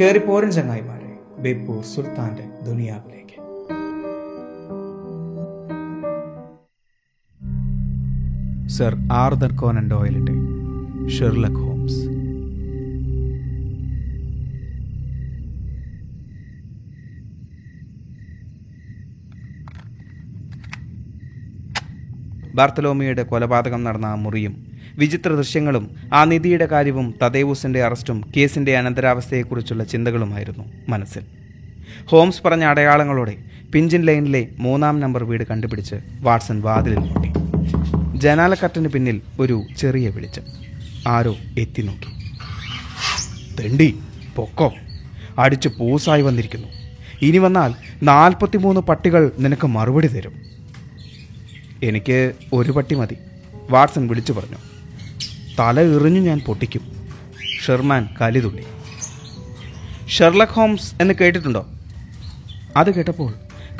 [0.00, 3.36] കയറി പോരൻ ചങ്ങായിമാരെ ബേപ്പൂർ സുൽത്താന്റെ ദുനിയാവിലേക്ക്.
[8.68, 10.34] സർ ആർദർ കോനൻ ഡോയലിന്റെ
[11.08, 11.77] ഷെർലക് ഹോംസ്
[22.58, 24.54] ബാർത്തലോമിയുടെ കൊലപാതകം നടന്ന മുറിയും
[24.98, 31.22] വിചിത്ര ദൃശ്യങ്ങളും ആ നിധിയുടെ കാര്യവും തദേവൂസിന്റെ അറസ്റ്റും കേസിന്റെ അനന്തരാവസ്ഥയെക്കുറിച്ചുള്ള ചിന്തകളുമായിരുന്നു മനസ്സിൽ.
[32.06, 33.34] ഹോംസ് പറഞ്ഞ അടയാളങ്ങളോടെ
[33.72, 37.30] പിഞ്ചിൻ ലൈനിലെ മൂന്നാം നമ്പർ വീട് കണ്ടുപിടിച്ച് വാട്സൺ വാതിലിൽ മുട്ടി.
[38.18, 40.42] ജനാലക്കട്ടിന് പിന്നിൽ ഒരു ചെറിയ വെളിച്ചം.
[41.08, 42.10] ആരോ എത്തി നോക്കി.
[43.60, 43.88] തെണ്ടി
[44.36, 44.74] പൊക്കോ.
[45.38, 46.68] അടിച്ച് പൂസായി വന്നിരിക്കുന്നു.
[47.22, 50.57] ഇനി വന്നാൽ നാൽപ്പത്തിമൂന്ന് പട്ടികൾ നിനക്ക് മറുപടി തരും.
[51.82, 53.16] എനിക്ക് ഒരു പട്ടി മതി.
[53.70, 54.56] വാട്സൺ വിളിച്ചു പറഞ്ഞു.
[55.58, 57.08] തല എറിഞ്ഞു ഞാൻ പൊട്ടിക്കും.
[57.66, 58.64] ഷെർമാൻ കലിതുള്ളി
[60.08, 61.66] ഷെർലക് ഹോംസ് എന്ന് കേട്ടിട്ടുണ്ടോ?
[62.76, 63.34] അത് കേട്ടപ്പോൾ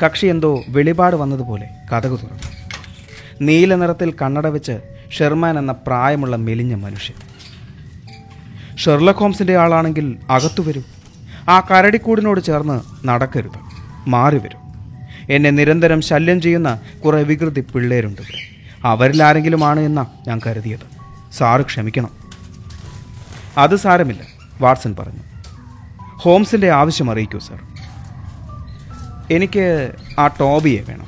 [0.05, 2.39] കക്ഷി എന്തോ വെളിപാട് വന്നതുപോലെ കഥകു തുറന്നു.
[3.41, 7.15] നീല നിറത്തിൽ കണ്ണട വെച്ച് ഷെർമാൻ എന്ന പ്രായമുള്ള മെലിഞ്ഞ മനുഷ്യൻ.
[8.75, 10.81] ഷെർലക് ഹോംസിന്റെ ആളാണെങ്കിൽ അകത്തു വരൂ.
[11.49, 13.59] ആ കരടിക്കൂടിനോട് ചേർന്ന് നടക്കരുത്.
[14.09, 14.68] മാറി വരൂ.
[15.29, 18.49] എന്നെ നിരന്തരം ശല്യം ചെയ്യുന്ന കുറേ വികൃതി പിള്ളേരുണ്ട് ഇവിടെ.
[18.87, 20.99] അവരിൽ ആരെങ്കിലും ആണ് എന്നാ ഞാൻ കരുതിയത്.
[21.33, 22.09] സാറ് ക്ഷമിക്കണം.
[23.57, 24.21] അത് സാരമില്ല
[24.61, 25.19] വാട്സൺ പറഞ്ഞു.
[26.05, 27.59] ഹോംസിന്റെ ആവശ്യം അറിയിക്കൂ സർ.
[29.31, 31.07] എനിക്ക് ആ ടോബിയെ വേണം.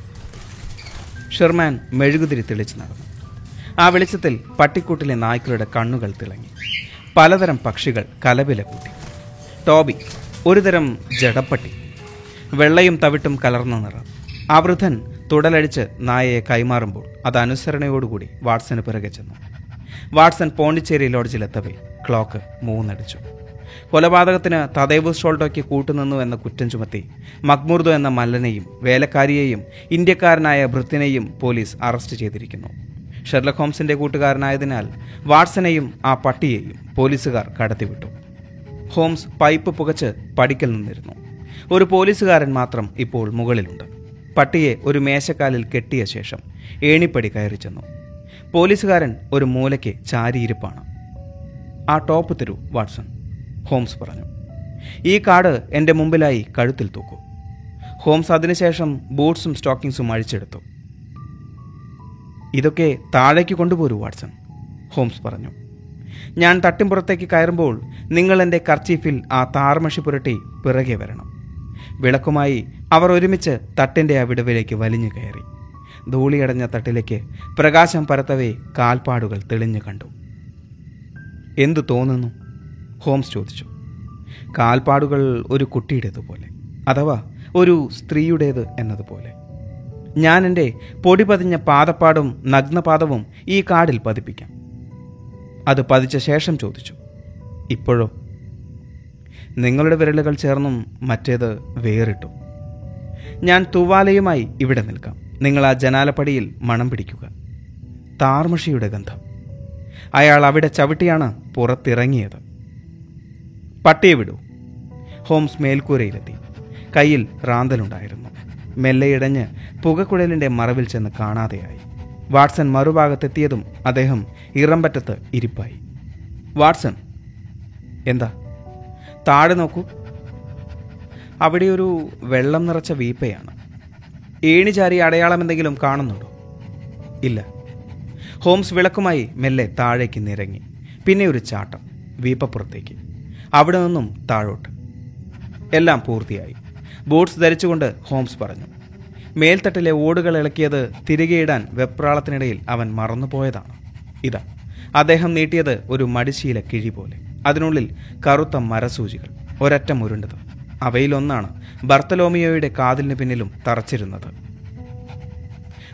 [1.32, 3.32] ഷെർമാൻ മെഴുകുതിരി തെളിച്ച് നടന്നു.
[3.80, 6.46] ആ വെളിച്ചത്തിൽ പട്ടിക്കൂട്ടിലെ നായ്ക്കളുടെ കണ്ണുകൾ തിളങ്ങി.
[7.18, 8.90] പലതരം പക്ഷികൾ കലവില കൂട്ടി.
[9.68, 9.96] ടോബി
[10.46, 11.81] ഒരുതരം ജടപ്പട്ടി
[12.54, 14.06] വെള്ളയും തവിട്ടും കലർന്ന നിറം.
[14.52, 15.02] ആ വൃദ്ധൻ
[15.32, 19.34] തുടലടിച്ച് നായയെ കൈമാറുമ്പോൾ അത് അനുസരണയോടുകൂടി വാട്സന് പിറകെ ചെന്നു.
[20.14, 21.72] വാട്സൺ പോണ്ടിച്ചേരി ലോഡ്ജിലെത്തവേ
[22.10, 23.18] ക്ലോക്ക് മൂന്നടിച്ചു.
[23.92, 27.10] കൊലപാതകത്തിന് തദേവ് ഷോൾട്ടോയ്ക്ക് കൂട്ടുനിന്നു എന്ന കുറ്റം ചുമത്തി
[27.44, 32.68] മക്മുർദോ എന്ന മല്ലനെയും വേലക്കാരിയെയും ഇന്ത്യക്കാരനായ ഭൃത്തിനെയും പോലീസ് അറസ്റ്റ് ചെയ്തിരിക്കുന്നു.
[33.26, 34.88] ഷെർലക് ഹോംസിന്റെ കൂട്ടുകാരനായതിനാൽ
[35.24, 38.06] വാട്സനെയും ആ പട്ടിയെയും പോലീസുകാർ കടത്തിവിട്ടു.
[38.90, 41.21] ഹോംസ് പൈപ്പ് പുകച്ച് പടിക്കൽ നിന്നിരുന്നു.
[41.72, 43.84] ഒരു പോലീസുകാരൻ മാത്രം ഇപ്പോൾ മുകളിലുണ്ട്.
[44.36, 46.38] പട്ടിയെ ഒരു മേശക്കാലിൽ കെട്ടിയ ശേഷം
[46.84, 47.82] ഏണിപ്പടി കയറി ചെന്നു.
[48.54, 50.84] പോലീസുകാരൻ ഒരു മൂലയ്ക്ക് ചാരിയിരിപ്പാണ്.
[51.92, 53.06] ആ ടോപ്പ് തരൂ വാട്സൺ
[53.64, 54.24] ഹോംസ് പറഞ്ഞു.
[55.06, 57.18] ഈ കാർഡ് എന്റെ മുമ്പിലായി കഴുത്തിൽ തൂക്കൂ.
[58.02, 60.60] ഹോംസ് അതിനുശേഷം ബൂട്ട്സും സ്റ്റോക്കിങ്സും അഴിച്ചെടുത്തു.
[62.54, 64.30] ഇതൊക്കെ താഴേക്ക് കൊണ്ടുപോരൂ വാട്സൺ
[64.94, 65.50] ഹോംസ് പറഞ്ഞു.
[66.38, 71.31] ഞാൻ തട്ടിമ്പുറത്തേക്ക് കയറുമ്പോൾ നിങ്ങൾ എന്റെ കർച്ചീഫിൽ ആ താർമഷി പുരട്ടി പിറകെ വരണം.
[72.02, 75.42] വിളക്കുമായി അവർ ഒരുമിച്ച് തട്ടിന്റെ ആ വിടവിലേക്ക് വലിഞ്ഞു കയറി.
[76.12, 77.22] ധൂളിയടഞ്ഞ തട്ടിലേക്ക്
[77.60, 80.06] പ്രകാശം പരത്തവേ കാൽപ്പാടുകൾ തെളിഞ്ഞു കണ്ടു.
[81.60, 82.28] എന്തു തോന്നുന്നു?
[83.00, 83.66] ഹോംസ് ചോദിച്ചു.
[84.60, 86.48] കാൽപ്പാടുകൾ ഒരു കുട്ടിയുടേതുപോലെ
[86.90, 87.24] അഥവാ
[87.56, 89.34] ഒരു സ്ത്രീയുടേത് എന്നതുപോലെ.
[90.18, 90.74] ഞാൻ എന്റെ
[91.06, 94.50] പൊടി പതിഞ്ഞ പാദപ്പാടും നഗ്നപാദവും ഈ കാടിൽ പതിപ്പിക്കാം.
[95.68, 96.94] അത് പതിച്ച ശേഷം ചോദിച്ചു.
[97.72, 98.12] ഇപ്പോഴോ?
[99.58, 102.28] നിങ്ങളുടെ വിരലുകൾ ചേർന്നും മറ്റേത് വേറിട്ടു.
[103.44, 105.16] ഞാൻ തൂവാലയുമായി ഇവിടെ നിൽക്കാം.
[105.42, 107.30] നിങ്ങൾ ആ ജനാലപ്പടിയിൽ മണം പിടിക്കുക.
[108.22, 109.18] താർമഷിയുടെ ഗന്ധം.
[110.16, 112.52] അയാൾ അവിടെ ചവിട്ടിയാണ് പുറത്തിറങ്ങിയത്.
[113.86, 114.40] പട്ടിയെ വിടൂ.
[115.20, 116.34] ഹോംസ് മേൽക്കൂരയിലെത്തി.
[116.98, 118.30] കയ്യിൽ റാന്തലുണ്ടായിരുന്നു.
[118.78, 119.48] മെല്ലെ ഇടഞ്ഞ്
[119.84, 121.78] പുകക്കുഴലിന്റെ മറവിൽ ചെന്ന് കാണാതെയായി.
[122.30, 124.26] വാട്സൺ മറുഭാഗത്തെത്തിയതും അദ്ദേഹം
[124.56, 125.80] ഇറമ്പറ്റത്ത് ഇരിപ്പായി.
[126.56, 126.96] വാട്സൺ
[128.08, 128.32] എന്താ?
[129.28, 129.84] താഴെ നോക്കൂ.
[131.42, 133.62] അവിടെ ഒരു വെള്ളം നിറച്ച വീപ്പയാണ്.
[134.46, 136.32] ഏണിചാരി അടയാളം എന്തെങ്കിലും കാണുന്നുണ്ടോ?
[137.24, 137.46] ഇല്ല.
[138.40, 140.62] ഹോംസ് വിളക്കുമായി മെല്ലെ താഴേക്ക് നിരങ്ങി.
[141.06, 141.80] പിന്നെ ഒരു ചാട്ടം.
[142.20, 142.96] വീപ്പപ്പുറത്തേക്ക്
[143.54, 144.70] അവിടെ നിന്നും താഴോട്ട്.
[145.76, 146.56] എല്ലാം പൂർത്തിയായി.
[147.08, 148.66] ബൂട്ട്സ് ധരിച്ചുകൊണ്ട് ഹോംസ് പറഞ്ഞു.
[149.38, 153.74] മേൽത്തട്ടിലെ ഓടുകൾ ഇളക്കിയത് തിരികെ ഇടാൻ വെപ്രാളത്തിനിടയിൽ അവൻ മറന്നുപോയതാണ്.
[154.24, 154.46] ഇതാ.
[154.96, 157.31] അദ്ദേഹം നീട്ടിയത് ഒരു മടിശീല കിഴി പോലെ.
[157.46, 157.96] അതിനുള്ളിൽ
[158.28, 159.26] കറുത്ത മരസൂചികൾ
[159.62, 160.52] ഒരറ്റം ഉരുണ്ടത്.
[160.82, 164.52] അവയിലൊന്നാണ് ബർത്തലോമിയോയുടെ കാതിലിന് പിന്നിലും തറച്ചിരുന്നത്.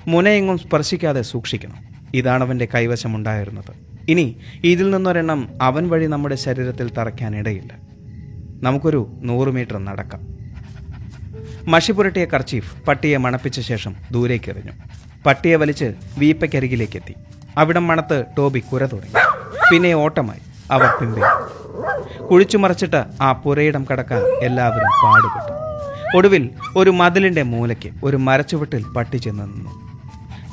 [0.08, 1.76] മുനയെങ്ങും സ്പർശിക്കാതെ സൂക്ഷിക്കണം.
[2.14, 3.88] ഇതാണ് കൈവശമുണ്ടായിരുന്നത്.
[4.10, 7.78] ഇനി ഇതിൽ നിന്നൊരെണ്ണം അവൻ വഴി നമ്മുടെ ശരീരത്തിൽ തറയ്ക്കാനിടയില്ല
[8.64, 10.38] നമുക്കൊരു നൂറ് മീറ്റർ നടക്കാം.
[11.72, 14.72] മഷി പുരട്ടിയ കർച്ചീഫ് പട്ടിയെ മണപ്പിച്ച ശേഷം ദൂരേക്ക് എറിഞ്ഞു.
[15.26, 17.14] പട്ടിയെ വലിച്ച് വീപ്പയ്ക്കരികിലേക്കെത്തി.
[17.58, 19.14] അവിടം മണത്ത് ടോബി കുര തുടങ്ങി.
[19.72, 20.47] പിന്നെ ഓട്ടമായി.
[20.72, 21.22] അവർ പിമ്പേ
[22.26, 25.58] കുഴിച്ചു മറച്ചിട്ട് ആ പുരയിടം കടക്കാൻ എല്ലാവരും പാടുപെട്ടു.
[26.18, 29.70] ഒടുവിൽ ഒരു മതിലിന്റെ മൂലയ്ക്ക് ഒരു മരച്ചുവട്ടിൽ പട്ടി ചെന്ന് നിന്നു.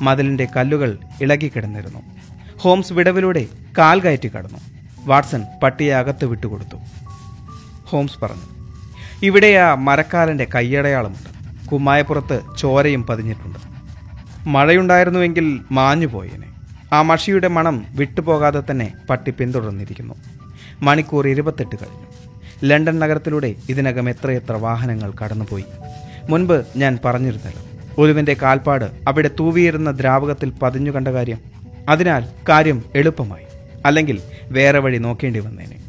[0.01, 1.99] മതിലിന്റെ കല്ലുകൾ ഇളകിക്കിടന്നിരുന്നു.
[2.59, 3.45] ഹോംസ് വിടവിലൂടെ
[3.77, 4.59] കാൽ കയറ്റി കടന്നു.
[5.05, 6.77] വാട്സൺ പട്ടിയെ അകത്ത് വിട്ടുകൊടുത്തു.
[7.87, 8.47] ഹോംസ് പറഞ്ഞു
[9.23, 11.67] ഇവിടെ ആ മരക്കാലന്റെ കയ്യടയാളമുണ്ട്.
[11.67, 13.59] കുമ്മായപ്പുറത്ത് ചോരയും പതിഞ്ഞിട്ടുണ്ട്.
[14.47, 16.54] മഴയുണ്ടായിരുന്നുവെങ്കിൽ മാഞ്ഞു പോയേനെ
[16.93, 20.15] ആ മഷിയുടെ മണം വിട്ടുപോകാതെ തന്നെ പട്ടി പിന്തുടർന്നിരിക്കുന്നു.
[20.81, 22.07] മണിക്കൂർ ഇരുപത്തെട്ട് കഴിഞ്ഞു.
[22.63, 25.65] ലണ്ടൻ നഗരത്തിലൂടെ ഇതിനകം എത്രയെത്ര വാഹനങ്ങൾ കടന്നുപോയി.
[26.29, 27.61] മുൻപ് ഞാൻ പറഞ്ഞിരുന്നല്ലോ
[27.97, 31.39] ഒരുവിന്റെ കാൽപ്പാട് അവിടെ തൂവിയിരുന്ന ദ്രാവകത്തിൽ പതിഞ്ഞു കണ്ട കാര്യം.
[31.89, 33.45] അതിനാൽ കാര്യം എളുപ്പമായി
[33.85, 35.79] അല്ലെങ്കിൽ വേറെ വഴി നോക്കേണ്ടി വന്നേനെ.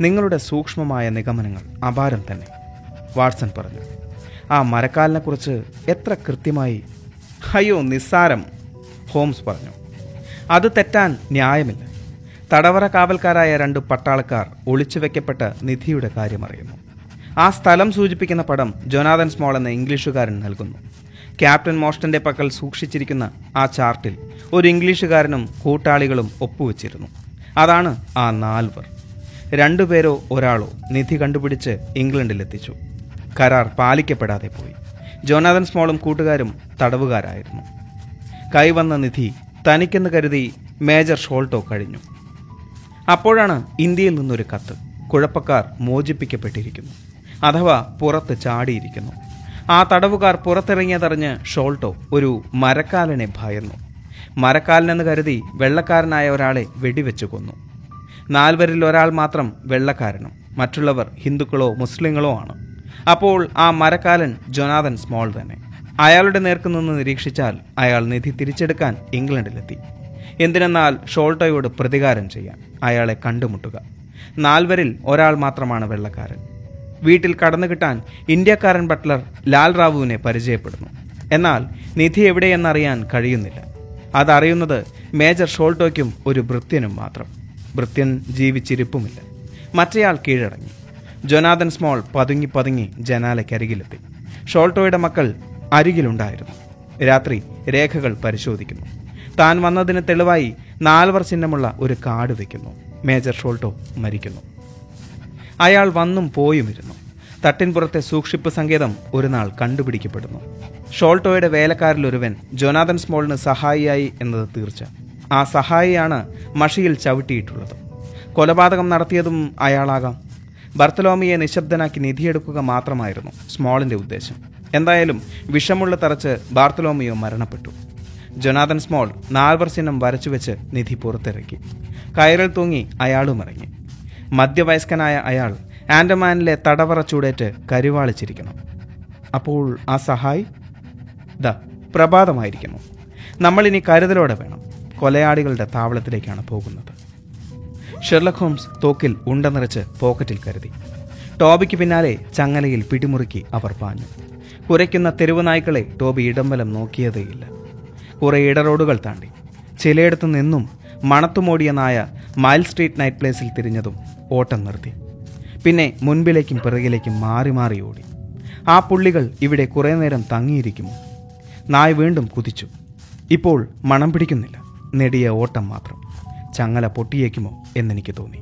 [0.00, 2.46] നിങ്ങളുടെ സൂക്ഷ്മമായ നിഗമനങ്ങൾ അപാരം തന്നെ
[3.16, 3.80] വാട്സൺ പറഞ്ഞു.
[4.50, 6.84] ആ മരക്കാലിനെക്കുറിച്ച് എത്ര കൃത്യമായി
[7.54, 8.44] അയ്യോ നിസ്സാരം
[9.10, 9.79] ഹോംസ് പറഞ്ഞു.
[10.50, 11.90] അത് തെറ്റാൻ ന്യായമില്ല.
[12.52, 16.72] തടവറ കാവൽക്കാരായ രണ്ട് പട്ടാളക്കാർ ഒളിച്ചു വെക്കപ്പെട്ട നിധിയുടെ കാര്യമറിയുന്നു
[17.38, 20.78] ആ സ്ഥലം സൂചിപ്പിക്കുന്ന പടം ജൊനാഥൻ സ്മോൾ എന്ന ഇംഗ്ലീഷുകാരൻ നൽകുന്നു.
[21.40, 24.16] ക്യാപ്റ്റൻ മോസ്റ്റന്റെ പക്കൽ സൂക്ഷിച്ചിരിക്കുന്ന ആ ചാർട്ടിൽ
[24.52, 27.06] ഒരു ഇംഗ്ലീഷുകാരനും കൂട്ടാളികളും ഒപ്പുവെച്ചിരുന്നു.
[27.56, 28.84] അതാണ് ആ നാൽവർ.
[29.48, 32.74] രണ്ടുപേരോ ഒരാളോ നിധി കണ്ടുപിടിച്ച് ഇംഗ്ലണ്ടിലെത്തിച്ചു.
[33.40, 34.72] കരാർ പാലിക്കപ്പെടാതെ പോയി.
[35.24, 37.62] ജോനാഥൻ സ്മോളും കൂട്ടുകാരും തടവുകാരായിരുന്നു.
[38.54, 39.32] കൈവന്ന നിധി
[39.68, 40.52] തനിക്കെന്ന് കരുതി
[40.82, 41.98] മേജർ ഷോൾട്ടോ കഴിഞ്ഞു.
[43.10, 44.76] അപ്പോഴാണ് ഇന്ത്യയിൽ നിന്നൊരു കത്ത്
[45.08, 46.92] കുഴപ്പക്കാർ മോചിപ്പിക്കപ്പെട്ടിരിക്കുന്നു.
[47.44, 49.12] അഥവാ പുറത്ത് ചാടിയിരിക്കുന്നു.
[49.70, 53.74] ആ തടവുകാർ പുറത്തിറങ്ങിയതറിഞ്ഞ് ഷോൾട്ടോ ഒരു മരക്കാലനെ ഭയന്നു.
[54.38, 57.52] മരക്കാലനെന്ന് കരുതി വെള്ളക്കാരനായ ഒരാളെ വെടിവെച്ച് കൊന്നു.
[58.30, 62.76] നാൽവരിൽ ഒരാൾ മാത്രം വെള്ളക്കാരനും മറ്റുള്ളവർ ഹിന്ദുക്കളോ മുസ്ലിങ്ങളോ ആണ്.
[63.10, 65.69] അപ്പോൾ ആ മരക്കാലൻ ജൊനാഥൻ സ്മോൾ തന്നെ.
[66.00, 69.76] അയാളുടെ നേർക്ക് നിന്ന് നിരീക്ഷിച്ചാൽ അയാൾ നിധി തിരിച്ചെടുക്കാൻ ഇംഗ്ലണ്ടിലെത്തി.
[70.40, 73.80] എന്തിനെന്നാൽ ഷോൾട്ടോയോട് പ്രതികാരം ചെയ്യാൻ അയാളെ കണ്ടുമുട്ടുക.
[74.38, 76.36] നാൽവരിൽ ഒരാൾ മാത്രമാണ് വെള്ളക്കാരൻ.
[77.02, 80.88] വീട്ടിൽ കടന്നു കിട്ടാൻ ഇന്ത്യക്കാരൻ ബട്ട്ലർ ലാൽ റാവുവിനെ പരിചയപ്പെടുന്നു.
[81.32, 81.64] എന്നാൽ
[81.96, 83.64] നിധി എവിടെയെന്നറിയാൻ കഴിയുന്നില്ല.
[84.14, 87.26] അതറിയുന്നത് മേജർ ഷോൾട്ടോയ്ക്കും ഒരു ഭൃത്യനും മാത്രം.
[87.76, 89.20] ഭൃത്യൻ ജീവിച്ചിരിപ്പുമില്ല.
[89.74, 90.70] മറ്റേയാൾ കീഴടങ്ങി.
[91.24, 93.98] ജൊനാഥൻ സ്മോൾ പതുങ്ങി പതുങ്ങി ജനാലയ്ക്കരികിലെത്തി.
[94.46, 95.34] ഷോൾട്ടോയുടെ മക്കൾ
[95.72, 96.54] അരികിലുണ്ടായിരുന്നു.
[97.04, 98.86] രാത്രി രേഖകൾ പരിശോധിക്കുന്നു.
[99.38, 102.70] താൻ വന്നതിന് തെളിവായി നാൽവർ ചിഹ്നമുള്ള ഒരു കാർഡ് വയ്ക്കുന്നു
[103.04, 104.40] മേജർ ഷോൾട്ടോ മരിക്കുന്നു.
[105.60, 106.94] അയാൾ വന്നും പോയും പോയുമിരുന്നു.
[107.44, 110.40] തട്ടിൻപുറത്തെ സൂക്ഷിപ്പ് സങ്കേതം ഒരു നാൾ കണ്ടുപിടിക്കപ്പെടുന്നു.
[110.92, 114.84] ഷോൾട്ടോയുടെ വേലക്കാരിലൊരുവൻ ജോനാഥൻ സ്മോളിന് സഹായിയായി എന്നത് തീർച്ച.
[115.32, 117.76] ആ സഹായിയാണ് മഷിയിൽ ചവിട്ടിയിട്ടുള്ളത്.
[118.32, 120.20] കൊലപാതകം നടത്തിയതും അയാളാകാം.
[120.76, 124.34] ബർത്തലോമിയെ നിശബ്ദനാക്കി നിധിയെടുക്കുക മാത്രമായിരുന്നു സ്മോളിന്റെ ഉദ്ദേശം.
[124.74, 127.70] എന്തായാലും വിഷമുള്ള തറച്ച് ബാർത്തലോമിയോ മരണപ്പെട്ടു.
[128.36, 131.54] ജൊനാഥൻ സ്മോൾ നാൽവർ ചിഹ്നം വരച്ചുവെച്ച് നിധി പുറത്തിറക്കി.
[132.18, 133.68] കയറിൽ തൂങ്ങി അയാളും ഇറങ്ങി.
[134.32, 135.56] മധ്യവയസ്കനായ അയാൾ
[135.92, 138.54] ആൻഡമാനിലെ തടവറ ചൂടേറ്റ് കരുവാളിച്ചിരിക്കണം
[139.34, 140.46] അപ്പോൾ ആ സഹായി?
[141.40, 141.46] ദ
[141.94, 142.78] പ്രഭാതമായിരിക്കുന്നു.
[143.40, 144.62] നമ്മളിനി കരുതലോടെ വേണം.
[144.98, 147.10] കൊലയാളികളുടെ താവളത്തിലേക്കാണ് പോകുന്നത്.
[148.02, 150.70] ഷെർലക് ഹോംസ് തോക്കിൽ ഉണ്ട നിറച്ച് പോക്കറ്റിൽ കരുതി.
[151.40, 154.04] ടോബിക്ക് പിന്നാലെ ചങ്ങലയിൽ പിടിമുറുക്കി അവർ പാഞ്ഞു.
[154.70, 157.46] കുരയ്ക്കുന്ന തെരുവുനായ്ക്കളെ ടോബി ഇടംവലം നോക്കിയതേയില്ല.
[158.22, 159.28] കുറെ ഇടറോഡുകൾ താണ്ടി.
[159.80, 160.68] ചിലയിടത്തു നിന്നും
[161.04, 162.06] മണത്തുമോടിയ നായ
[162.38, 163.96] മൈൽ സ്ട്രീറ്റ് നൈറ്റ് പ്ലേസിൽ തിരിഞ്ഞതും
[164.32, 164.92] ഓട്ടം നിർത്തി.
[165.64, 168.02] പിന്നെ മുൻപിലേക്കും പിറകിലേക്കും മാറി മാറി ഓടി.
[168.68, 170.90] ആ പുള്ളികൾ ഇവിടെ കുറേ നേരം തങ്ങിയിരിക്കുമോ?
[171.68, 172.66] നായ വീണ്ടും കുതിച്ചു.
[173.30, 174.62] ഇപ്പോൾ മണം പിടിക്കുന്നില്ല.
[174.94, 176.02] നെടിയ ഓട്ടം മാത്രം.
[176.54, 178.38] ചങ്ങല പൊട്ടിയേക്കുമോ എന്നെനിക്ക് തോന്നി.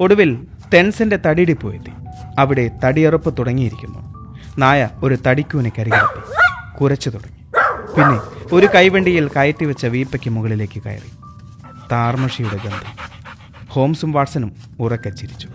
[0.00, 1.90] ഒടുവിൽ തെൻസിന്റെ തടിയിടിപ്പോയെത്തി
[2.38, 4.09] അവിടെ തടിയറുപ്പ് തുടങ്ങിയിരിക്കുന്നു.
[4.58, 6.22] നായ ഒരു തടിക്കൂനെ കരികിലെത്തി
[6.76, 7.40] കുരച്ചു തുടങ്ങി.
[7.96, 8.20] പിന്നെ
[8.52, 11.10] ഒരു കൈവണ്ടിയിൽ കയറ്റി വെച്ച വീപ്പയ്ക്ക് മുകളിലേക്ക് കയറി.
[11.92, 13.10] താർമഷിയുടെ ഗന്ധം.
[13.68, 15.48] ഹോംസും വാട്സനും ഉറക്കെ ചിരിച്ചു.